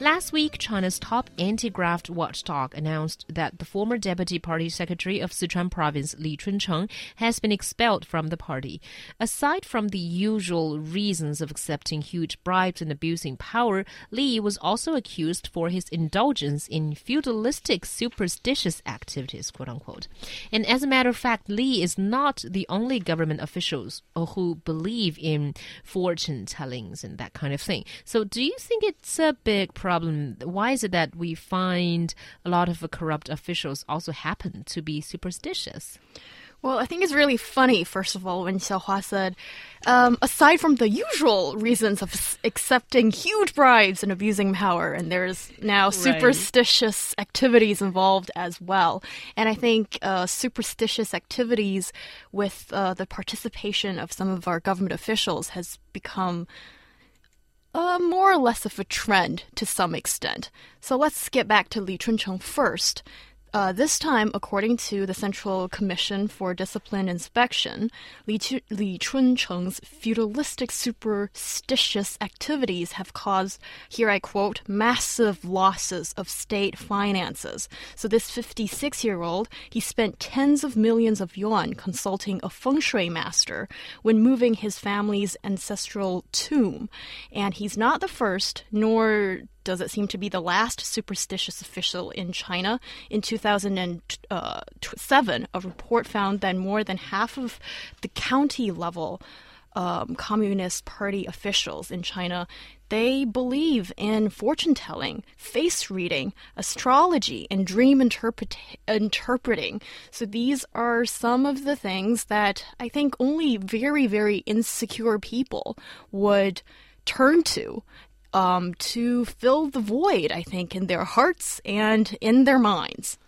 Last 0.00 0.32
week, 0.32 0.58
China's 0.58 0.96
top 1.00 1.28
anti-graft 1.40 2.08
watchdog 2.08 2.72
announced 2.72 3.24
that 3.28 3.58
the 3.58 3.64
former 3.64 3.98
deputy 3.98 4.38
party 4.38 4.68
secretary 4.68 5.18
of 5.18 5.32
Sichuan 5.32 5.72
province, 5.72 6.14
Li 6.20 6.36
Chuncheng, 6.36 6.88
has 7.16 7.40
been 7.40 7.50
expelled 7.50 8.06
from 8.06 8.28
the 8.28 8.36
party. 8.36 8.80
Aside 9.18 9.64
from 9.64 9.88
the 9.88 9.98
usual 9.98 10.78
reasons 10.78 11.40
of 11.40 11.50
accepting 11.50 12.00
huge 12.00 12.40
bribes 12.44 12.80
and 12.80 12.92
abusing 12.92 13.36
power, 13.36 13.84
Li 14.12 14.38
was 14.38 14.56
also 14.58 14.94
accused 14.94 15.48
for 15.48 15.68
his 15.68 15.88
indulgence 15.88 16.68
in 16.68 16.94
feudalistic 16.94 17.84
superstitious 17.84 18.80
activities, 18.86 19.50
quote 19.50 19.68
unquote. 19.68 20.06
And 20.52 20.64
as 20.64 20.84
a 20.84 20.86
matter 20.86 21.08
of 21.08 21.16
fact, 21.16 21.48
Li 21.48 21.82
is 21.82 21.98
not 21.98 22.44
the 22.48 22.66
only 22.68 23.00
government 23.00 23.40
officials 23.40 24.02
who 24.14 24.54
believe 24.64 25.18
in 25.20 25.54
fortune 25.82 26.46
tellings 26.46 27.02
and 27.02 27.18
that 27.18 27.32
kind 27.32 27.52
of 27.52 27.60
thing. 27.60 27.84
So, 28.04 28.22
do 28.22 28.44
you 28.44 28.54
think 28.60 28.84
it's 28.84 29.18
a 29.18 29.36
big 29.42 29.74
problem? 29.74 29.87
Why 30.44 30.72
is 30.72 30.84
it 30.84 30.92
that 30.92 31.16
we 31.16 31.34
find 31.34 32.14
a 32.44 32.50
lot 32.50 32.68
of 32.68 32.86
corrupt 32.90 33.28
officials 33.28 33.84
also 33.88 34.12
happen 34.12 34.64
to 34.64 34.82
be 34.82 35.00
superstitious? 35.00 35.98
Well, 36.60 36.78
I 36.78 36.86
think 36.86 37.04
it's 37.04 37.12
really 37.12 37.36
funny, 37.36 37.84
first 37.84 38.16
of 38.16 38.26
all, 38.26 38.42
when 38.42 38.58
Xiaohua 38.58 39.04
said, 39.04 39.36
um, 39.86 40.18
aside 40.20 40.58
from 40.58 40.74
the 40.74 40.88
usual 40.88 41.54
reasons 41.56 42.02
of 42.02 42.36
accepting 42.42 43.12
huge 43.12 43.54
bribes 43.54 44.02
and 44.02 44.10
abusing 44.10 44.54
power, 44.54 44.92
and 44.92 45.10
there's 45.12 45.52
now 45.62 45.90
superstitious 45.90 47.14
right. 47.16 47.22
activities 47.22 47.80
involved 47.80 48.32
as 48.34 48.60
well. 48.60 49.04
And 49.36 49.48
I 49.48 49.54
think 49.54 49.98
uh, 50.02 50.26
superstitious 50.26 51.14
activities 51.14 51.92
with 52.32 52.66
uh, 52.72 52.92
the 52.94 53.06
participation 53.06 54.00
of 54.00 54.12
some 54.12 54.28
of 54.28 54.48
our 54.48 54.58
government 54.58 54.92
officials 54.92 55.50
has 55.50 55.78
become 55.92 56.48
uh, 57.74 57.98
more 57.98 58.32
or 58.32 58.38
less 58.38 58.64
of 58.64 58.78
a 58.78 58.84
trend 58.84 59.44
to 59.54 59.66
some 59.66 59.94
extent. 59.94 60.50
So 60.80 60.96
let's 60.96 61.28
get 61.28 61.48
back 61.48 61.68
to 61.70 61.80
Li 61.80 61.98
Chuncheng 61.98 62.42
first. 62.42 63.02
Uh, 63.54 63.72
this 63.72 63.98
time, 63.98 64.30
according 64.34 64.76
to 64.76 65.06
the 65.06 65.14
Central 65.14 65.70
Commission 65.70 66.28
for 66.28 66.52
Discipline 66.52 67.08
Inspection, 67.08 67.90
Li, 68.26 68.38
Ch- 68.38 68.60
Li 68.68 68.98
Chuncheng's 68.98 69.80
feudalistic 69.80 70.70
superstitious 70.70 72.18
activities 72.20 72.92
have 72.92 73.14
caused, 73.14 73.58
here 73.88 74.10
I 74.10 74.18
quote, 74.18 74.60
massive 74.68 75.46
losses 75.46 76.12
of 76.18 76.28
state 76.28 76.76
finances. 76.76 77.70
So 77.96 78.06
this 78.06 78.30
56 78.30 79.02
year 79.02 79.22
old, 79.22 79.48
he 79.70 79.80
spent 79.80 80.20
tens 80.20 80.62
of 80.62 80.76
millions 80.76 81.20
of 81.20 81.36
yuan 81.38 81.72
consulting 81.72 82.40
a 82.42 82.50
feng 82.50 82.80
shui 82.80 83.08
master 83.08 83.66
when 84.02 84.20
moving 84.20 84.54
his 84.54 84.78
family's 84.78 85.38
ancestral 85.42 86.26
tomb. 86.32 86.90
And 87.32 87.54
he's 87.54 87.78
not 87.78 88.02
the 88.02 88.08
first, 88.08 88.64
nor 88.70 89.40
does 89.64 89.80
it 89.80 89.90
seem 89.90 90.06
to 90.08 90.18
be 90.18 90.28
the 90.28 90.40
last 90.40 90.84
superstitious 90.84 91.60
official 91.60 92.10
in 92.10 92.32
China. 92.32 92.80
In 93.10 93.20
2007, 93.20 95.48
a 95.54 95.60
report 95.60 96.06
found 96.06 96.40
that 96.40 96.56
more 96.56 96.84
than 96.84 96.96
half 96.96 97.38
of 97.38 97.58
the 98.02 98.08
county 98.08 98.70
level 98.70 99.20
um, 99.74 100.14
Communist 100.16 100.86
Party 100.86 101.26
officials 101.26 101.90
in 101.90 102.02
China 102.02 102.46
they 102.88 103.24
believe 103.24 103.92
in 103.96 104.30
fortune 104.30 104.74
telling, 104.74 105.22
face 105.36 105.90
reading, 105.90 106.32
astrology, 106.56 107.46
and 107.50 107.66
dream 107.66 108.00
interpret- 108.00 108.56
interpreting. 108.86 109.80
So 110.10 110.24
these 110.24 110.64
are 110.74 111.04
some 111.04 111.44
of 111.44 111.64
the 111.64 111.76
things 111.76 112.24
that 112.24 112.64
I 112.80 112.88
think 112.88 113.14
only 113.20 113.58
very, 113.58 114.06
very 114.06 114.38
insecure 114.38 115.18
people 115.18 115.76
would 116.10 116.62
turn 117.04 117.42
to 117.42 117.82
um, 118.32 118.74
to 118.74 119.24
fill 119.24 119.68
the 119.68 119.80
void, 119.80 120.32
I 120.32 120.42
think, 120.42 120.74
in 120.74 120.86
their 120.86 121.04
hearts 121.04 121.60
and 121.64 122.16
in 122.20 122.44
their 122.44 122.58
minds. 122.58 123.18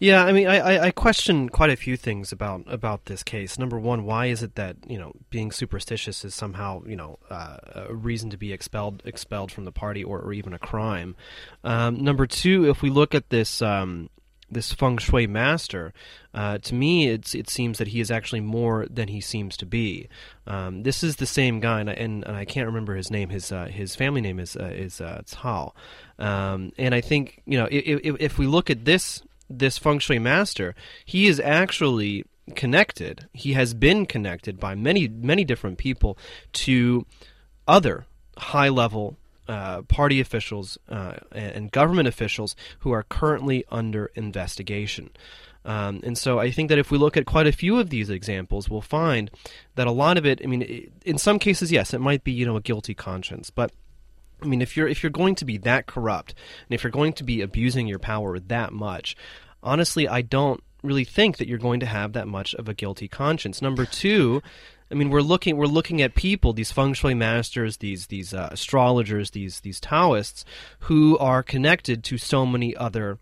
Yeah, 0.00 0.24
I 0.24 0.32
mean, 0.32 0.48
I, 0.48 0.86
I 0.86 0.90
question 0.92 1.50
quite 1.50 1.68
a 1.68 1.76
few 1.76 1.94
things 1.94 2.32
about 2.32 2.62
about 2.66 3.04
this 3.04 3.22
case. 3.22 3.58
Number 3.58 3.78
one, 3.78 4.04
why 4.04 4.26
is 4.26 4.42
it 4.42 4.54
that 4.54 4.76
you 4.88 4.98
know 4.98 5.12
being 5.28 5.52
superstitious 5.52 6.24
is 6.24 6.34
somehow 6.34 6.82
you 6.86 6.96
know 6.96 7.18
uh, 7.28 7.58
a 7.74 7.94
reason 7.94 8.30
to 8.30 8.38
be 8.38 8.50
expelled 8.50 9.02
expelled 9.04 9.52
from 9.52 9.66
the 9.66 9.72
party 9.72 10.02
or, 10.02 10.18
or 10.18 10.32
even 10.32 10.54
a 10.54 10.58
crime? 10.58 11.16
Um, 11.64 12.02
number 12.02 12.26
two, 12.26 12.66
if 12.70 12.80
we 12.80 12.88
look 12.88 13.14
at 13.14 13.28
this 13.28 13.60
um, 13.60 14.08
this 14.50 14.72
feng 14.72 14.98
shui 14.98 15.26
master, 15.26 15.92
uh, 16.34 16.58
to 16.58 16.74
me, 16.74 17.08
it's, 17.08 17.34
it 17.34 17.48
seems 17.48 17.78
that 17.78 17.88
he 17.88 18.00
is 18.00 18.10
actually 18.10 18.40
more 18.40 18.86
than 18.90 19.08
he 19.08 19.20
seems 19.20 19.56
to 19.58 19.66
be. 19.66 20.08
Um, 20.46 20.82
this 20.82 21.02
is 21.02 21.16
the 21.16 21.26
same 21.26 21.60
guy, 21.60 21.80
and, 21.80 21.88
and, 21.88 22.24
and, 22.24 22.36
I 22.36 22.44
can't 22.44 22.66
remember 22.66 22.94
his 22.94 23.10
name. 23.10 23.28
His 23.28 23.52
uh, 23.52 23.66
his 23.66 23.94
family 23.94 24.20
name 24.20 24.40
is 24.40 24.56
uh, 24.56 24.72
is 24.74 25.00
uh, 25.00 25.22
Cao, 25.26 25.72
um, 26.18 26.72
and 26.78 26.94
I 26.94 27.00
think 27.00 27.42
you 27.46 27.58
know 27.58 27.68
if, 27.70 28.00
if, 28.02 28.16
if 28.18 28.38
we 28.38 28.46
look 28.46 28.70
at 28.70 28.84
this 28.84 29.22
this 29.48 29.78
feng 29.78 29.98
shui 29.98 30.18
master, 30.18 30.74
he 31.04 31.26
is 31.26 31.38
actually 31.40 32.24
connected. 32.56 33.28
He 33.32 33.52
has 33.52 33.74
been 33.74 34.06
connected 34.06 34.58
by 34.58 34.74
many 34.74 35.08
many 35.08 35.44
different 35.44 35.78
people 35.78 36.18
to 36.52 37.06
other 37.68 38.06
high 38.36 38.68
level 38.68 39.16
uh, 39.50 39.82
party 39.82 40.20
officials 40.20 40.78
uh, 40.88 41.14
and 41.32 41.72
government 41.72 42.06
officials 42.06 42.54
who 42.80 42.92
are 42.92 43.02
currently 43.02 43.64
under 43.68 44.06
investigation. 44.14 45.10
Um, 45.64 46.00
and 46.04 46.16
so 46.16 46.38
I 46.38 46.52
think 46.52 46.68
that 46.68 46.78
if 46.78 46.92
we 46.92 46.98
look 46.98 47.16
at 47.16 47.26
quite 47.26 47.48
a 47.48 47.52
few 47.52 47.80
of 47.80 47.90
these 47.90 48.10
examples, 48.10 48.68
we'll 48.68 48.80
find 48.80 49.28
that 49.74 49.88
a 49.88 49.90
lot 49.90 50.16
of 50.16 50.24
it, 50.24 50.40
I 50.44 50.46
mean, 50.46 50.92
in 51.04 51.18
some 51.18 51.40
cases, 51.40 51.72
yes, 51.72 51.92
it 51.92 52.00
might 52.00 52.22
be, 52.22 52.30
you 52.30 52.46
know, 52.46 52.56
a 52.56 52.60
guilty 52.60 52.94
conscience, 52.94 53.50
but 53.50 53.72
I 54.40 54.46
mean, 54.46 54.62
if 54.62 54.76
you're 54.76 54.88
if 54.88 55.02
you're 55.02 55.10
going 55.10 55.34
to 55.34 55.44
be 55.44 55.58
that 55.58 55.86
corrupt, 55.86 56.34
and 56.68 56.74
if 56.74 56.84
you're 56.84 56.90
going 56.90 57.12
to 57.14 57.24
be 57.24 57.42
abusing 57.42 57.88
your 57.88 57.98
power 57.98 58.38
that 58.38 58.72
much, 58.72 59.16
honestly, 59.62 60.08
I 60.08 60.22
don't 60.22 60.62
really 60.82 61.04
think 61.04 61.36
that 61.38 61.48
you're 61.48 61.58
going 61.58 61.80
to 61.80 61.86
have 61.86 62.12
that 62.12 62.28
much 62.28 62.54
of 62.54 62.68
a 62.68 62.74
guilty 62.74 63.08
conscience. 63.08 63.60
Number 63.60 63.84
two, 63.84 64.42
I 64.90 64.94
mean, 64.94 65.10
we're 65.10 65.22
looking 65.22 65.56
we're 65.56 65.66
looking 65.66 66.02
at 66.02 66.14
people, 66.14 66.52
these 66.52 66.72
feng 66.72 66.94
shui 66.94 67.14
masters, 67.14 67.78
these 67.78 68.08
these 68.08 68.34
uh, 68.34 68.48
astrologers, 68.50 69.30
these 69.30 69.60
these 69.60 69.80
Taoists, 69.80 70.44
who 70.80 71.16
are 71.18 71.42
connected 71.42 72.02
to 72.04 72.18
so 72.18 72.44
many 72.44 72.76
other 72.76 73.18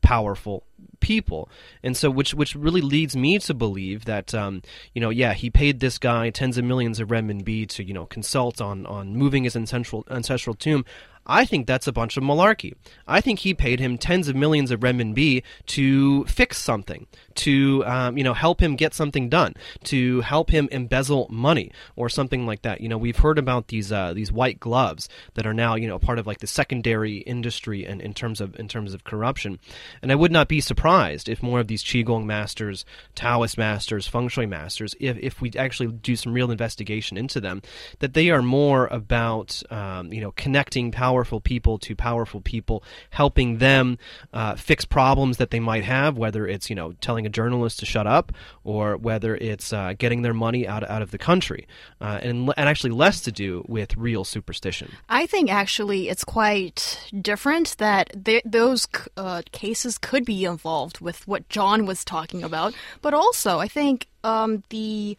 powerful 0.00 0.64
people. 1.00 1.48
And 1.82 1.96
so 1.96 2.10
which 2.10 2.34
which 2.34 2.54
really 2.54 2.80
leads 2.80 3.16
me 3.16 3.38
to 3.40 3.54
believe 3.54 4.04
that 4.04 4.34
um, 4.34 4.62
you 4.94 5.00
know 5.00 5.10
yeah 5.10 5.34
he 5.34 5.50
paid 5.50 5.80
this 5.80 5.98
guy 5.98 6.30
tens 6.30 6.56
of 6.56 6.64
millions 6.64 7.00
of 7.00 7.08
renminbi 7.08 7.68
to 7.68 7.84
you 7.84 7.92
know 7.92 8.06
consult 8.06 8.60
on 8.60 8.86
on 8.86 9.14
moving 9.14 9.44
his 9.44 9.56
ancestral 9.56 10.04
ancestral 10.10 10.54
tomb 10.54 10.84
I 11.28 11.44
think 11.44 11.66
that's 11.66 11.86
a 11.86 11.92
bunch 11.92 12.16
of 12.16 12.22
malarkey. 12.22 12.74
I 13.06 13.20
think 13.20 13.40
he 13.40 13.52
paid 13.52 13.80
him 13.80 13.98
tens 13.98 14.28
of 14.28 14.36
millions 14.36 14.70
of 14.70 14.80
renminbi 14.80 15.42
to 15.66 16.24
fix 16.24 16.58
something, 16.58 17.06
to 17.36 17.84
um, 17.86 18.16
you 18.16 18.24
know 18.24 18.34
help 18.34 18.62
him 18.62 18.76
get 18.76 18.94
something 18.94 19.28
done, 19.28 19.54
to 19.84 20.22
help 20.22 20.50
him 20.50 20.68
embezzle 20.72 21.28
money 21.30 21.70
or 21.96 22.08
something 22.08 22.46
like 22.46 22.62
that. 22.62 22.80
You 22.80 22.88
know, 22.88 22.96
we've 22.96 23.18
heard 23.18 23.38
about 23.38 23.68
these 23.68 23.92
uh, 23.92 24.14
these 24.14 24.32
white 24.32 24.58
gloves 24.58 25.08
that 25.34 25.46
are 25.46 25.54
now 25.54 25.74
you 25.74 25.86
know 25.86 25.98
part 25.98 26.18
of 26.18 26.26
like 26.26 26.38
the 26.38 26.46
secondary 26.46 27.18
industry 27.18 27.84
and 27.84 28.00
in 28.00 28.14
terms 28.14 28.40
of 28.40 28.58
in 28.58 28.66
terms 28.66 28.94
of 28.94 29.04
corruption. 29.04 29.58
And 30.00 30.10
I 30.10 30.14
would 30.14 30.32
not 30.32 30.48
be 30.48 30.60
surprised 30.60 31.28
if 31.28 31.42
more 31.42 31.60
of 31.60 31.68
these 31.68 31.84
qigong 31.84 32.24
masters, 32.24 32.86
Taoist 33.14 33.58
masters, 33.58 34.08
feng 34.08 34.28
shui 34.28 34.46
masters, 34.46 34.94
if 34.98 35.18
if 35.18 35.40
we 35.42 35.52
actually 35.58 35.92
do 35.92 36.16
some 36.16 36.32
real 36.32 36.50
investigation 36.50 37.18
into 37.18 37.40
them, 37.40 37.60
that 37.98 38.14
they 38.14 38.30
are 38.30 38.42
more 38.42 38.86
about 38.86 39.62
um, 39.70 40.10
you 40.12 40.22
know 40.22 40.32
connecting 40.32 40.90
power 40.90 41.17
powerful 41.18 41.40
people 41.40 41.78
to 41.78 41.96
powerful 41.96 42.40
people, 42.40 42.84
helping 43.10 43.58
them 43.58 43.98
uh, 44.32 44.54
fix 44.54 44.84
problems 44.84 45.38
that 45.38 45.50
they 45.50 45.58
might 45.58 45.82
have, 45.82 46.16
whether 46.16 46.46
it's 46.46 46.70
you 46.70 46.76
know 46.76 46.92
telling 47.00 47.26
a 47.26 47.28
journalist 47.28 47.80
to 47.80 47.86
shut 47.86 48.06
up 48.06 48.30
or 48.62 48.96
whether 48.96 49.34
it's 49.34 49.72
uh, 49.72 49.94
getting 49.98 50.22
their 50.22 50.32
money 50.32 50.68
out 50.68 50.88
out 50.88 51.02
of 51.02 51.10
the 51.10 51.18
country, 51.18 51.66
uh, 52.00 52.20
and 52.22 52.52
and 52.56 52.68
actually 52.68 52.92
less 52.92 53.20
to 53.20 53.32
do 53.32 53.64
with 53.66 53.96
real 53.96 54.22
superstition. 54.22 54.92
I 55.08 55.26
think 55.26 55.50
actually 55.50 56.08
it's 56.08 56.22
quite 56.22 57.00
different 57.20 57.76
that 57.78 58.10
those 58.44 58.86
uh, 59.16 59.42
cases 59.50 59.98
could 59.98 60.24
be 60.24 60.44
involved 60.44 61.00
with 61.00 61.26
what 61.26 61.48
John 61.48 61.84
was 61.84 62.04
talking 62.04 62.44
about, 62.44 62.74
but 63.02 63.12
also 63.12 63.58
I 63.58 63.66
think 63.66 64.06
um, 64.22 64.62
the 64.68 65.16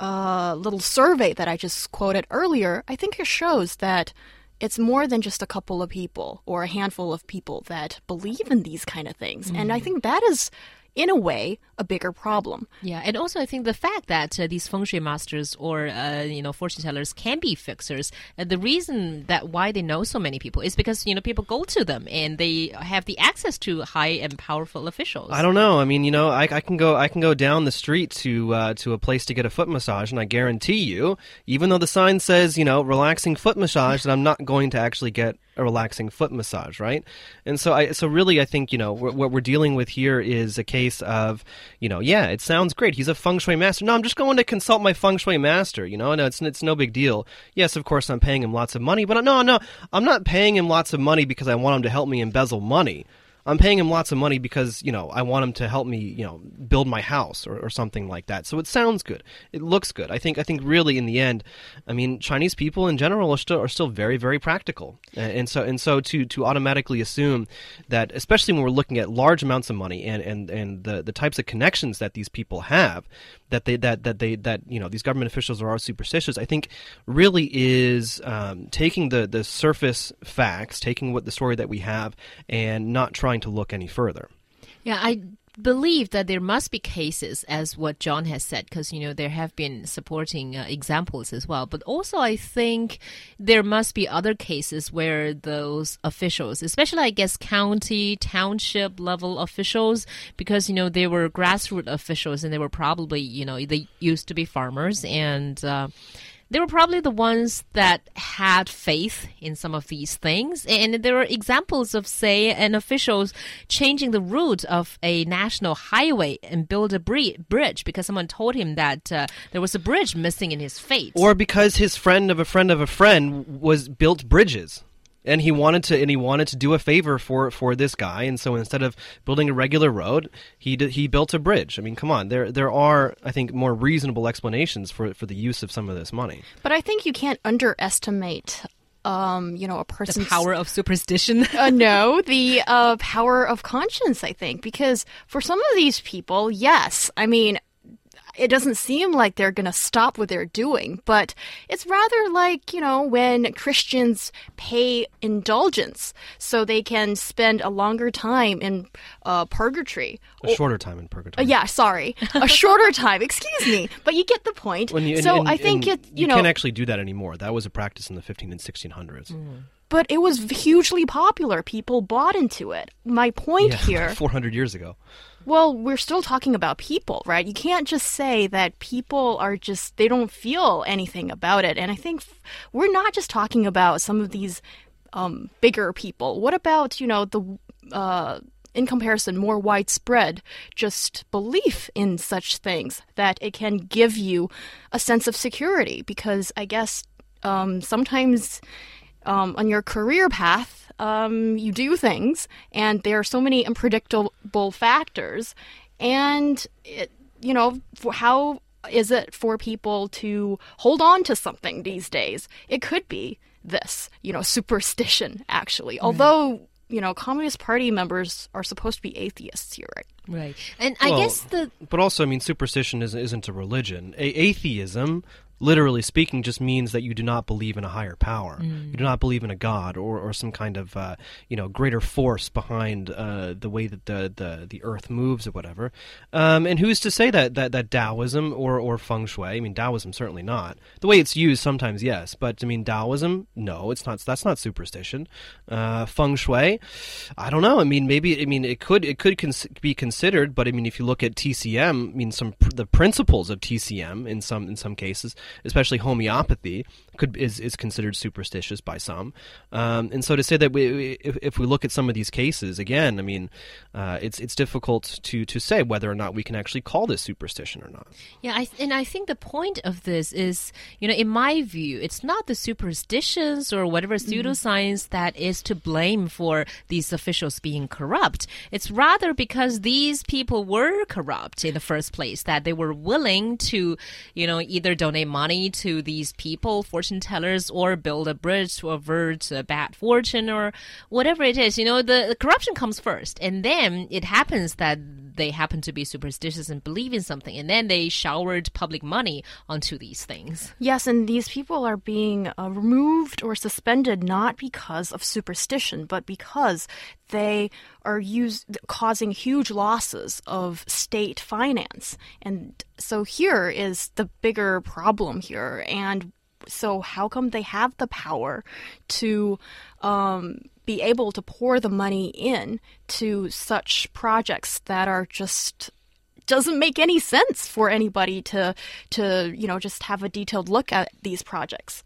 uh, 0.00 0.54
little 0.54 0.80
survey 0.80 1.34
that 1.34 1.46
I 1.46 1.56
just 1.58 1.92
quoted 1.92 2.26
earlier, 2.30 2.82
I 2.88 2.96
think 2.96 3.20
it 3.20 3.26
shows 3.26 3.76
that 3.76 4.12
it's 4.62 4.78
more 4.78 5.08
than 5.08 5.20
just 5.20 5.42
a 5.42 5.46
couple 5.46 5.82
of 5.82 5.90
people 5.90 6.40
or 6.46 6.62
a 6.62 6.68
handful 6.68 7.12
of 7.12 7.26
people 7.26 7.64
that 7.66 8.00
believe 8.06 8.48
in 8.48 8.62
these 8.62 8.84
kind 8.84 9.08
of 9.08 9.16
things. 9.16 9.50
Mm. 9.50 9.58
And 9.58 9.72
I 9.72 9.80
mm. 9.80 9.82
think 9.82 10.02
that 10.04 10.22
is 10.22 10.52
in 10.94 11.08
a 11.08 11.16
way, 11.16 11.58
a 11.78 11.84
bigger 11.84 12.12
problem. 12.12 12.68
Yeah, 12.82 13.00
and 13.04 13.16
also 13.16 13.40
I 13.40 13.46
think 13.46 13.64
the 13.64 13.74
fact 13.74 14.06
that 14.08 14.38
uh, 14.38 14.46
these 14.46 14.68
feng 14.68 14.84
shui 14.84 15.00
masters 15.00 15.56
or 15.58 15.88
uh, 15.88 16.22
you 16.22 16.42
know 16.42 16.52
fortune 16.52 16.82
tellers 16.82 17.12
can 17.12 17.38
be 17.38 17.54
fixers, 17.54 18.12
uh, 18.38 18.44
the 18.44 18.58
reason 18.58 19.24
that 19.26 19.48
why 19.48 19.72
they 19.72 19.82
know 19.82 20.04
so 20.04 20.18
many 20.18 20.38
people 20.38 20.60
is 20.62 20.76
because 20.76 21.06
you 21.06 21.14
know 21.14 21.20
people 21.20 21.44
go 21.44 21.64
to 21.64 21.84
them 21.84 22.06
and 22.10 22.38
they 22.38 22.72
have 22.78 23.06
the 23.06 23.18
access 23.18 23.58
to 23.58 23.82
high 23.82 24.14
and 24.24 24.36
powerful 24.38 24.86
officials. 24.86 25.30
I 25.32 25.42
don't 25.42 25.54
know. 25.54 25.80
I 25.80 25.84
mean, 25.84 26.04
you 26.04 26.10
know, 26.10 26.28
I, 26.28 26.42
I 26.42 26.60
can 26.60 26.76
go 26.76 26.94
I 26.94 27.08
can 27.08 27.20
go 27.20 27.34
down 27.34 27.64
the 27.64 27.72
street 27.72 28.10
to 28.22 28.54
uh, 28.54 28.74
to 28.74 28.92
a 28.92 28.98
place 28.98 29.24
to 29.26 29.34
get 29.34 29.46
a 29.46 29.50
foot 29.50 29.68
massage, 29.68 30.10
and 30.10 30.20
I 30.20 30.24
guarantee 30.24 30.82
you, 30.82 31.16
even 31.46 31.70
though 31.70 31.78
the 31.78 31.86
sign 31.86 32.20
says 32.20 32.58
you 32.58 32.64
know 32.64 32.82
relaxing 32.82 33.36
foot 33.36 33.56
massage, 33.56 34.02
that 34.02 34.12
I'm 34.12 34.22
not 34.22 34.44
going 34.44 34.70
to 34.70 34.78
actually 34.78 35.10
get 35.10 35.36
a 35.56 35.62
relaxing 35.62 36.08
foot 36.08 36.32
massage, 36.32 36.80
right? 36.80 37.04
And 37.46 37.58
so 37.58 37.72
I 37.72 37.92
so 37.92 38.06
really 38.06 38.40
I 38.40 38.44
think 38.44 38.72
you 38.72 38.78
know 38.78 38.92
what 38.92 39.30
we're 39.30 39.40
dealing 39.40 39.74
with 39.74 39.88
here 39.88 40.20
is 40.20 40.58
a 40.58 40.64
case 40.64 40.81
of 41.02 41.44
you 41.78 41.88
know 41.88 42.00
yeah 42.00 42.26
it 42.26 42.40
sounds 42.40 42.74
great. 42.74 42.94
He's 42.94 43.08
a 43.08 43.14
feng 43.14 43.38
shui 43.38 43.56
master. 43.56 43.84
No 43.84 43.94
I'm 43.94 44.02
just 44.02 44.16
going 44.16 44.36
to 44.36 44.44
consult 44.44 44.82
my 44.82 44.92
feng 44.92 45.18
shui 45.18 45.38
master 45.38 45.86
you 45.86 45.96
know? 45.96 46.14
No 46.14 46.26
it's 46.26 46.42
it's 46.42 46.62
no 46.62 46.74
big 46.74 46.92
deal. 46.92 47.26
Yes 47.54 47.76
of 47.76 47.84
course 47.84 48.10
I'm 48.10 48.20
paying 48.20 48.42
him 48.42 48.52
lots 48.52 48.74
of 48.74 48.82
money 48.82 49.04
but 49.04 49.20
no 49.22 49.42
no 49.42 49.58
I'm 49.92 50.04
not 50.04 50.24
paying 50.24 50.56
him 50.56 50.68
lots 50.68 50.92
of 50.92 51.00
money 51.00 51.24
because 51.24 51.48
I 51.48 51.54
want 51.54 51.76
him 51.76 51.82
to 51.82 51.90
help 51.90 52.08
me 52.08 52.20
embezzle 52.20 52.60
money 52.60 53.06
I'm 53.44 53.58
paying 53.58 53.78
him 53.78 53.90
lots 53.90 54.12
of 54.12 54.18
money 54.18 54.38
because, 54.38 54.82
you 54.82 54.92
know, 54.92 55.08
I 55.08 55.22
want 55.22 55.42
him 55.42 55.52
to 55.54 55.68
help 55.68 55.86
me, 55.86 55.98
you 55.98 56.24
know, 56.24 56.40
build 56.68 56.86
my 56.86 57.00
house 57.00 57.46
or, 57.46 57.58
or 57.58 57.70
something 57.70 58.08
like 58.08 58.26
that. 58.26 58.46
So 58.46 58.58
it 58.58 58.66
sounds 58.66 59.02
good. 59.02 59.24
It 59.52 59.62
looks 59.62 59.90
good. 59.90 60.10
I 60.10 60.18
think 60.18 60.38
I 60.38 60.42
think 60.42 60.60
really 60.62 60.96
in 60.96 61.06
the 61.06 61.18
end, 61.18 61.42
I 61.86 61.92
mean, 61.92 62.20
Chinese 62.20 62.54
people 62.54 62.86
in 62.88 62.98
general 62.98 63.32
are 63.32 63.36
still 63.36 63.60
are 63.60 63.68
still 63.68 63.88
very, 63.88 64.16
very 64.16 64.38
practical. 64.38 64.98
And 65.16 65.48
so 65.48 65.62
and 65.62 65.80
so 65.80 66.00
to 66.00 66.24
to 66.24 66.46
automatically 66.46 67.00
assume 67.00 67.48
that 67.88 68.12
especially 68.14 68.54
when 68.54 68.62
we're 68.62 68.70
looking 68.70 68.98
at 68.98 69.10
large 69.10 69.42
amounts 69.42 69.70
of 69.70 69.76
money 69.76 70.04
and, 70.04 70.22
and, 70.22 70.50
and 70.50 70.84
the, 70.84 71.02
the 71.02 71.12
types 71.12 71.38
of 71.38 71.46
connections 71.46 71.98
that 71.98 72.14
these 72.14 72.28
people 72.28 72.62
have, 72.62 73.08
that 73.52 73.66
they 73.66 73.76
that 73.76 74.02
that 74.02 74.18
they 74.18 74.34
that 74.36 74.62
you 74.66 74.80
know 74.80 74.88
these 74.88 75.02
government 75.02 75.30
officials 75.30 75.62
are 75.62 75.78
superstitious. 75.78 76.36
I 76.36 76.44
think 76.44 76.68
really 77.06 77.48
is 77.52 78.20
um, 78.24 78.66
taking 78.70 79.10
the 79.10 79.26
the 79.26 79.44
surface 79.44 80.12
facts, 80.24 80.80
taking 80.80 81.12
what 81.12 81.24
the 81.24 81.30
story 81.30 81.54
that 81.56 81.68
we 81.68 81.78
have, 81.78 82.16
and 82.48 82.92
not 82.92 83.14
trying 83.14 83.40
to 83.42 83.50
look 83.50 83.72
any 83.72 83.86
further. 83.86 84.28
Yeah, 84.82 84.98
I 85.00 85.22
believe 85.60 86.10
that 86.10 86.26
there 86.26 86.40
must 86.40 86.70
be 86.70 86.78
cases, 86.78 87.44
as 87.44 87.76
what 87.76 87.98
John 87.98 88.24
has 88.26 88.42
said, 88.42 88.66
because 88.66 88.92
you 88.92 89.00
know 89.00 89.12
there 89.12 89.28
have 89.28 89.54
been 89.56 89.86
supporting 89.86 90.56
uh, 90.56 90.64
examples 90.68 91.32
as 91.32 91.46
well. 91.46 91.66
But 91.66 91.82
also, 91.82 92.18
I 92.18 92.36
think 92.36 92.98
there 93.38 93.62
must 93.62 93.94
be 93.94 94.08
other 94.08 94.34
cases 94.34 94.92
where 94.92 95.34
those 95.34 95.98
officials, 96.04 96.62
especially 96.62 97.02
I 97.02 97.10
guess 97.10 97.36
county, 97.36 98.16
township 98.16 98.98
level 98.98 99.38
officials, 99.38 100.06
because 100.36 100.68
you 100.68 100.74
know 100.74 100.88
they 100.88 101.06
were 101.06 101.28
grassroots 101.28 101.86
officials 101.86 102.44
and 102.44 102.52
they 102.52 102.58
were 102.58 102.68
probably 102.68 103.20
you 103.20 103.44
know 103.44 103.64
they 103.64 103.88
used 103.98 104.28
to 104.28 104.34
be 104.34 104.44
farmers 104.44 105.04
and. 105.04 105.62
Uh, 105.64 105.88
they 106.52 106.60
were 106.60 106.66
probably 106.66 107.00
the 107.00 107.10
ones 107.10 107.64
that 107.72 108.10
had 108.14 108.68
faith 108.68 109.26
in 109.40 109.56
some 109.56 109.74
of 109.74 109.86
these 109.86 110.16
things. 110.16 110.66
And 110.66 111.02
there 111.02 111.16
are 111.16 111.24
examples 111.24 111.94
of, 111.94 112.06
say, 112.06 112.52
an 112.52 112.74
officials 112.74 113.32
changing 113.68 114.10
the 114.10 114.20
route 114.20 114.64
of 114.66 114.98
a 115.02 115.24
national 115.24 115.74
highway 115.74 116.38
and 116.42 116.68
build 116.68 116.92
a 116.92 117.00
bridge 117.00 117.84
because 117.84 118.04
someone 118.04 118.28
told 118.28 118.54
him 118.54 118.74
that 118.74 119.10
uh, 119.10 119.26
there 119.52 119.62
was 119.62 119.74
a 119.74 119.78
bridge 119.78 120.14
missing 120.14 120.52
in 120.52 120.60
his 120.60 120.78
fate. 120.78 121.14
Or 121.16 121.34
because 121.34 121.76
his 121.76 121.96
friend 121.96 122.30
of 122.30 122.38
a 122.38 122.44
friend 122.44 122.70
of 122.70 122.82
a 122.82 122.86
friend 122.86 123.60
was 123.60 123.88
built 123.88 124.28
bridges 124.28 124.84
and 125.24 125.40
he 125.40 125.50
wanted 125.50 125.84
to 125.84 126.00
and 126.00 126.10
he 126.10 126.16
wanted 126.16 126.48
to 126.48 126.56
do 126.56 126.74
a 126.74 126.78
favor 126.78 127.18
for 127.18 127.50
for 127.50 127.74
this 127.74 127.94
guy. 127.94 128.24
And 128.24 128.38
so 128.38 128.54
instead 128.54 128.82
of 128.82 128.96
building 129.24 129.48
a 129.50 129.52
regular 129.52 129.90
road 129.90 130.28
he 130.58 130.76
did, 130.76 130.90
he 130.90 131.06
built 131.06 131.34
a 131.34 131.38
bridge. 131.38 131.78
I 131.78 131.82
mean 131.82 131.96
come 131.96 132.10
on. 132.10 132.28
There 132.28 132.50
there 132.50 132.70
are 132.70 133.14
i 133.22 133.32
think 133.32 133.52
more 133.52 133.74
reasonable 133.74 134.28
explanations 134.28 134.90
for 134.90 135.14
for 135.14 135.26
the 135.26 135.34
use 135.34 135.62
of 135.62 135.70
some 135.70 135.88
of 135.88 135.96
this 135.96 136.12
money. 136.12 136.42
But 136.62 136.72
i 136.72 136.80
think 136.80 137.06
you 137.06 137.12
can't 137.12 137.40
underestimate 137.44 138.62
um, 139.04 139.56
you 139.56 139.66
know, 139.66 139.78
a 139.78 139.84
person's 139.84 140.26
the 140.26 140.30
power 140.30 140.54
of 140.54 140.68
superstition. 140.68 141.44
uh, 141.58 141.70
no, 141.70 142.22
the 142.22 142.62
uh, 142.66 142.96
power 142.98 143.46
of 143.46 143.62
conscience. 143.62 144.22
I 144.22 144.32
think. 144.32 144.62
Because 144.62 145.04
for 145.26 145.40
some 145.40 145.58
of 145.58 145.74
these 145.74 146.00
people, 146.00 146.50
yes, 146.50 147.10
I 147.16 147.26
mean, 147.26 147.58
it 148.36 148.48
doesn't 148.48 148.76
seem 148.76 149.12
like 149.12 149.36
they're 149.36 149.52
going 149.52 149.66
to 149.66 149.72
stop 149.72 150.18
what 150.18 150.28
they're 150.28 150.46
doing, 150.46 151.00
but 151.04 151.34
it's 151.68 151.86
rather 151.86 152.30
like, 152.30 152.72
you 152.72 152.80
know, 152.80 153.02
when 153.02 153.52
Christians 153.52 154.32
pay 154.56 155.06
indulgence 155.20 156.14
so 156.38 156.64
they 156.64 156.82
can 156.82 157.16
spend 157.16 157.60
a 157.60 157.68
longer 157.68 158.10
time 158.10 158.60
in 158.60 158.86
uh, 159.24 159.44
purgatory. 159.46 160.20
A 160.44 160.54
shorter 160.54 160.78
time 160.78 160.98
in 160.98 161.08
purgatory. 161.08 161.44
Uh, 161.44 161.48
yeah, 161.48 161.66
sorry. 161.66 162.16
a 162.34 162.48
shorter 162.48 162.90
time, 162.92 163.22
excuse 163.22 163.66
me. 163.66 163.88
But 164.04 164.14
you 164.14 164.24
get 164.24 164.44
the 164.44 164.52
point. 164.52 164.90
You, 164.92 165.20
so 165.20 165.30
and, 165.30 165.40
and, 165.40 165.48
I 165.48 165.56
think 165.56 165.86
it, 165.86 166.04
you, 166.06 166.22
you 166.22 166.26
know. 166.26 166.36
can't 166.36 166.46
actually 166.46 166.72
do 166.72 166.86
that 166.86 166.98
anymore. 166.98 167.36
That 167.36 167.52
was 167.52 167.66
a 167.66 167.70
practice 167.70 168.08
in 168.08 168.16
the 168.16 168.22
15 168.22 168.50
and 168.50 168.60
1600s. 168.60 169.32
Mm 169.32 169.62
but 169.92 170.06
it 170.08 170.22
was 170.22 170.48
hugely 170.50 171.04
popular. 171.04 171.62
People 171.62 172.00
bought 172.00 172.34
into 172.34 172.72
it. 172.72 172.90
My 173.04 173.30
point 173.30 173.72
yeah, 173.72 173.76
here 173.86 174.08
400 174.08 174.54
years 174.54 174.74
ago. 174.74 174.96
Well, 175.44 175.76
we're 175.76 175.98
still 175.98 176.22
talking 176.22 176.54
about 176.54 176.78
people, 176.78 177.22
right? 177.26 177.46
You 177.46 177.52
can't 177.52 177.86
just 177.86 178.06
say 178.06 178.46
that 178.46 178.78
people 178.78 179.36
are 179.36 179.54
just, 179.58 179.98
they 179.98 180.08
don't 180.08 180.30
feel 180.30 180.82
anything 180.86 181.30
about 181.30 181.66
it. 181.66 181.76
And 181.76 181.90
I 181.90 181.94
think 181.94 182.24
we're 182.72 182.90
not 182.90 183.12
just 183.12 183.28
talking 183.28 183.66
about 183.66 184.00
some 184.00 184.18
of 184.22 184.30
these 184.30 184.62
um, 185.12 185.50
bigger 185.60 185.92
people. 185.92 186.40
What 186.40 186.54
about, 186.54 186.98
you 186.98 187.06
know, 187.06 187.26
the, 187.26 187.58
uh, 187.92 188.40
in 188.72 188.86
comparison, 188.86 189.36
more 189.36 189.58
widespread 189.58 190.42
just 190.74 191.30
belief 191.30 191.90
in 191.94 192.16
such 192.16 192.56
things 192.58 193.02
that 193.16 193.36
it 193.42 193.52
can 193.52 193.76
give 193.76 194.16
you 194.16 194.48
a 194.90 194.98
sense 194.98 195.26
of 195.28 195.36
security? 195.36 196.00
Because 196.00 196.50
I 196.56 196.64
guess 196.64 197.04
um, 197.42 197.82
sometimes 197.82 198.62
um, 199.24 199.54
on 199.56 199.68
your 199.68 199.82
career 199.82 200.28
path, 200.28 200.90
um, 200.98 201.56
you 201.58 201.72
do 201.72 201.96
things, 201.96 202.48
and 202.72 203.02
there 203.02 203.18
are 203.18 203.24
so 203.24 203.40
many 203.40 203.66
unpredictable 203.66 204.70
factors. 204.70 205.54
And, 206.00 206.64
it, 206.84 207.10
you 207.40 207.54
know, 207.54 207.80
how 208.12 208.60
is 208.90 209.10
it 209.10 209.34
for 209.34 209.56
people 209.58 210.08
to 210.08 210.58
hold 210.78 211.00
on 211.00 211.22
to 211.24 211.36
something 211.36 211.82
these 211.82 212.08
days? 212.08 212.48
It 212.68 212.82
could 212.82 213.08
be 213.08 213.38
this, 213.64 214.10
you 214.22 214.32
know, 214.32 214.42
superstition, 214.42 215.44
actually. 215.48 215.94
Right. 215.94 216.04
Although, 216.04 216.68
you 216.88 217.00
know, 217.00 217.14
Communist 217.14 217.58
Party 217.58 217.90
members 217.90 218.48
are 218.54 218.64
supposed 218.64 218.96
to 218.96 219.02
be 219.02 219.16
atheists 219.16 219.74
here, 219.74 219.86
right? 219.96 220.06
Right. 220.28 220.56
And 220.78 220.96
I 221.00 221.10
well, 221.10 221.18
guess 221.20 221.40
the. 221.40 221.70
But 221.88 222.00
also, 222.00 222.22
I 222.22 222.26
mean, 222.26 222.40
superstition 222.40 223.02
is, 223.02 223.14
isn't 223.14 223.48
a 223.48 223.52
religion. 223.52 224.14
A- 224.18 224.24
atheism 224.24 225.24
literally 225.62 226.02
speaking, 226.02 226.42
just 226.42 226.60
means 226.60 226.92
that 226.92 227.02
you 227.02 227.14
do 227.14 227.22
not 227.22 227.46
believe 227.46 227.76
in 227.76 227.84
a 227.84 227.88
higher 227.88 228.16
power. 228.16 228.58
Mm. 228.60 228.90
You 228.90 228.96
do 228.96 229.04
not 229.04 229.20
believe 229.20 229.44
in 229.44 229.50
a 229.50 229.56
god 229.56 229.96
or, 229.96 230.18
or 230.18 230.32
some 230.32 230.52
kind 230.52 230.76
of 230.76 230.96
uh, 230.96 231.16
you 231.48 231.56
know 231.56 231.68
greater 231.68 232.00
force 232.00 232.48
behind 232.48 233.10
uh, 233.10 233.54
the 233.58 233.70
way 233.70 233.86
that 233.86 234.06
the, 234.06 234.32
the, 234.34 234.66
the 234.68 234.82
earth 234.82 235.08
moves 235.08 235.46
or 235.46 235.52
whatever. 235.52 235.92
Um, 236.32 236.66
and 236.66 236.78
who's 236.78 237.00
to 237.00 237.10
say 237.10 237.30
that, 237.30 237.54
that 237.54 237.72
that 237.72 237.90
Taoism 237.90 238.52
or, 238.52 238.78
or 238.78 238.98
feng 238.98 239.26
shui? 239.26 239.48
I 239.48 239.60
mean, 239.60 239.74
Taoism 239.74 240.12
certainly 240.12 240.42
not. 240.42 240.78
The 241.00 241.06
way 241.06 241.20
it's 241.20 241.36
used 241.36 241.62
sometimes, 241.62 242.02
yes, 242.02 242.34
but 242.34 242.62
I 242.62 242.66
mean, 242.66 242.84
Taoism, 242.84 243.46
no, 243.54 243.90
it's 243.90 244.04
not. 244.04 244.18
That's 244.20 244.44
not 244.44 244.58
superstition. 244.58 245.28
Uh, 245.68 246.06
feng 246.06 246.36
shui, 246.36 246.80
I 247.38 247.50
don't 247.50 247.62
know. 247.62 247.80
I 247.80 247.84
mean, 247.84 248.06
maybe 248.06 248.42
I 248.42 248.46
mean 248.46 248.64
it 248.64 248.80
could 248.80 249.04
it 249.04 249.18
could 249.18 249.38
cons- 249.38 249.68
be 249.80 249.94
considered, 249.94 250.54
but 250.54 250.66
I 250.66 250.72
mean, 250.72 250.86
if 250.86 250.98
you 250.98 251.04
look 251.04 251.22
at 251.22 251.36
TCM, 251.36 252.12
I 252.12 252.16
mean, 252.16 252.32
some 252.32 252.52
pr- 252.52 252.70
the 252.70 252.86
principles 252.86 253.48
of 253.48 253.60
TCM 253.60 254.28
in 254.28 254.40
some 254.40 254.68
in 254.68 254.76
some 254.76 254.96
cases 254.96 255.36
especially 255.64 255.98
homeopathy, 255.98 256.84
could 257.16 257.36
is, 257.36 257.60
is 257.60 257.76
considered 257.76 258.16
superstitious 258.16 258.80
by 258.80 258.98
some. 258.98 259.32
Um, 259.70 260.10
and 260.12 260.24
so 260.24 260.36
to 260.36 260.42
say 260.42 260.56
that 260.56 260.72
we, 260.72 261.12
if, 261.20 261.36
if 261.42 261.58
we 261.58 261.66
look 261.66 261.84
at 261.84 261.92
some 261.92 262.08
of 262.08 262.14
these 262.14 262.30
cases 262.30 262.78
again, 262.78 263.18
I 263.18 263.22
mean, 263.22 263.50
uh, 263.94 264.18
it's 264.20 264.40
it's 264.40 264.54
difficult 264.54 265.20
to 265.22 265.44
to 265.44 265.60
say 265.60 265.82
whether 265.82 266.10
or 266.10 266.14
not 266.14 266.34
we 266.34 266.42
can 266.42 266.56
actually 266.56 266.80
call 266.80 267.06
this 267.06 267.22
superstition 267.22 267.82
or 267.82 267.90
not. 267.90 268.06
Yeah, 268.40 268.54
I, 268.56 268.68
and 268.78 268.92
I 268.92 269.04
think 269.04 269.28
the 269.28 269.36
point 269.36 269.78
of 269.84 270.04
this 270.04 270.32
is, 270.32 270.72
you 271.00 271.08
know, 271.08 271.14
in 271.14 271.28
my 271.28 271.62
view, 271.62 272.00
it's 272.00 272.24
not 272.24 272.46
the 272.46 272.54
superstitions 272.54 273.72
or 273.72 273.86
whatever 273.86 274.16
mm-hmm. 274.16 274.32
pseudoscience 274.32 275.06
mm. 275.06 275.10
that 275.10 275.36
is 275.36 275.62
to 275.64 275.74
blame 275.74 276.28
for 276.28 276.64
these 276.88 277.12
officials 277.12 277.60
being 277.60 277.88
corrupt. 277.88 278.46
It's 278.70 278.90
rather 278.90 279.34
because 279.34 279.80
these 279.80 280.22
people 280.22 280.64
were 280.64 281.04
corrupt 281.06 281.64
in 281.64 281.74
the 281.74 281.80
first 281.80 282.12
place 282.12 282.44
that 282.44 282.64
they 282.64 282.72
were 282.72 282.92
willing 282.92 283.58
to, 283.58 283.96
you 284.34 284.46
know, 284.46 284.60
either 284.60 284.94
donate 284.94 285.28
money 285.28 285.41
to 285.70 286.02
these 286.02 286.32
people 286.34 286.82
fortune 286.82 287.20
tellers 287.20 287.70
or 287.70 287.96
build 287.96 288.28
a 288.28 288.34
bridge 288.34 288.76
to 288.78 288.90
avert 288.90 289.50
a 289.50 289.62
bad 289.62 289.96
fortune 289.96 290.48
or 290.50 290.72
whatever 291.08 291.42
it 291.42 291.58
is. 291.58 291.78
You 291.78 291.84
know, 291.84 292.02
the, 292.02 292.26
the 292.28 292.36
corruption 292.36 292.74
comes 292.74 293.00
first, 293.00 293.38
and 293.40 293.64
then 293.64 294.06
it 294.10 294.24
happens 294.24 294.76
that 294.76 294.98
they 295.36 295.50
happen 295.50 295.80
to 295.82 295.92
be 295.92 296.04
superstitious 296.04 296.68
and 296.68 296.82
believe 296.84 297.12
in 297.12 297.22
something, 297.22 297.56
and 297.56 297.68
then 297.68 297.88
they 297.88 298.08
showered 298.08 298.72
public 298.72 299.02
money 299.02 299.44
onto 299.68 299.98
these 299.98 300.24
things. 300.24 300.74
Yes, 300.78 301.06
and 301.06 301.28
these 301.28 301.48
people 301.48 301.84
are 301.84 301.96
being 301.96 302.50
uh, 302.58 302.70
removed 302.70 303.42
or 303.42 303.54
suspended 303.54 304.22
not 304.22 304.56
because 304.56 305.12
of 305.12 305.24
superstition, 305.24 306.04
but 306.04 306.26
because 306.26 306.86
they 307.28 307.70
are 308.04 308.18
use, 308.18 308.64
causing 308.86 309.30
huge 309.30 309.70
losses 309.70 310.40
of 310.46 310.84
state 310.86 311.40
finance. 311.40 312.16
And 312.42 312.82
so 312.98 313.24
here 313.24 313.68
is 313.68 314.10
the 314.16 314.26
bigger 314.40 314.80
problem 314.80 315.40
here. 315.40 315.84
And 315.88 316.32
so, 316.68 317.00
how 317.00 317.28
come 317.28 317.50
they 317.50 317.62
have 317.62 317.96
the 317.96 318.06
power 318.06 318.64
to 319.08 319.58
um, 320.00 320.58
be 320.84 321.00
able 321.00 321.32
to 321.32 321.42
pour 321.42 321.80
the 321.80 321.88
money 321.88 322.28
in 322.28 322.80
to 323.08 323.48
such 323.50 324.12
projects 324.12 324.80
that 324.86 325.08
are 325.08 325.26
just 325.26 325.90
doesn't 326.46 326.78
make 326.78 326.98
any 326.98 327.18
sense 327.18 327.68
for 327.68 327.88
anybody 327.88 328.42
to 328.42 328.74
to 329.10 329.52
you 329.56 329.66
know 329.66 329.78
just 329.78 330.02
have 330.04 330.22
a 330.22 330.28
detailed 330.28 330.68
look 330.68 330.92
at 330.92 331.10
these 331.22 331.42
projects. 331.42 332.02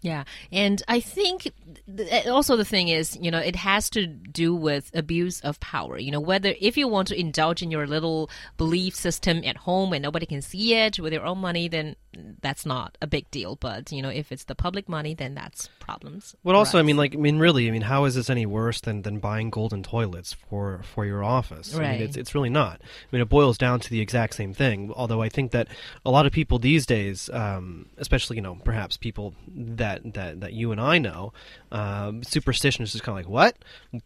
Yeah, 0.00 0.24
and 0.52 0.80
I 0.86 1.00
think 1.00 1.52
th- 1.96 2.26
also 2.26 2.56
the 2.56 2.64
thing 2.64 2.88
is, 2.88 3.16
you 3.20 3.30
know, 3.30 3.38
it 3.38 3.56
has 3.56 3.90
to 3.90 4.06
do 4.06 4.54
with 4.54 4.90
abuse 4.94 5.40
of 5.40 5.58
power. 5.58 5.98
You 5.98 6.12
know, 6.12 6.20
whether 6.20 6.54
if 6.60 6.76
you 6.76 6.86
want 6.86 7.08
to 7.08 7.18
indulge 7.18 7.62
in 7.62 7.70
your 7.70 7.86
little 7.86 8.30
belief 8.56 8.94
system 8.94 9.42
at 9.44 9.56
home 9.56 9.92
and 9.92 10.02
nobody 10.02 10.26
can 10.26 10.40
see 10.40 10.74
it 10.74 11.00
with 11.00 11.12
your 11.12 11.24
own 11.24 11.38
money, 11.38 11.66
then 11.68 11.96
that's 12.40 12.64
not 12.64 12.96
a 13.02 13.06
big 13.06 13.28
deal. 13.30 13.56
But 13.56 13.90
you 13.90 14.02
know, 14.02 14.08
if 14.08 14.30
it's 14.30 14.44
the 14.44 14.54
public 14.54 14.88
money, 14.88 15.14
then 15.14 15.34
that's 15.34 15.68
problems. 15.80 16.36
Well, 16.44 16.54
also, 16.54 16.78
I 16.78 16.82
mean, 16.82 16.96
like, 16.96 17.14
I 17.14 17.18
mean, 17.18 17.38
really, 17.38 17.66
I 17.66 17.70
mean, 17.70 17.82
how 17.82 18.04
is 18.04 18.14
this 18.14 18.30
any 18.30 18.46
worse 18.46 18.80
than, 18.80 19.02
than 19.02 19.18
buying 19.18 19.50
golden 19.50 19.82
toilets 19.82 20.32
for 20.32 20.82
for 20.84 21.06
your 21.06 21.24
office? 21.24 21.74
Right. 21.74 21.86
I 21.86 21.92
mean, 21.94 22.02
it's 22.02 22.16
it's 22.16 22.34
really 22.34 22.50
not. 22.50 22.80
I 22.80 23.06
mean, 23.10 23.22
it 23.22 23.28
boils 23.28 23.58
down 23.58 23.80
to 23.80 23.90
the 23.90 24.00
exact 24.00 24.34
same 24.34 24.54
thing. 24.54 24.92
Although 24.94 25.22
I 25.22 25.28
think 25.28 25.50
that 25.52 25.66
a 26.06 26.10
lot 26.10 26.24
of 26.24 26.32
people 26.32 26.60
these 26.60 26.86
days, 26.86 27.28
um, 27.32 27.86
especially 27.96 28.36
you 28.36 28.42
know, 28.42 28.56
perhaps 28.62 28.96
people 28.96 29.34
that 29.48 29.87
that 29.88 30.14
that, 30.14 30.40
that 30.40 30.52
you 30.52 30.72
and 30.72 30.80
I 30.80 30.98
know, 30.98 31.32
um, 31.72 32.22
superstition 32.22 32.82
is 32.82 32.92
just 32.92 33.04
kind 33.04 33.18
of 33.18 33.24
like 33.24 33.30
what, 33.30 33.56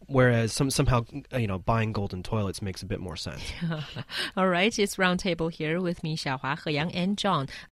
whereas 0.07 0.53
some 0.53 0.69
somehow 0.69 1.05
you 1.37 1.47
know 1.47 1.59
buying 1.59 1.91
golden 1.91 2.23
toilets 2.23 2.61
makes 2.61 2.81
a 2.81 2.85
bit 2.85 2.99
more 2.99 3.15
sense. 3.15 3.41
All 4.37 4.47
right, 4.47 4.77
it's 4.77 4.95
roundtable 4.95 5.51
here 5.51 5.81
with 5.81 6.03
me, 6.03 6.15
Xiaohua, 6.15 6.63
He 6.65 6.71
Yang, 6.71 6.93
and 6.93 7.17
John. 7.17 7.47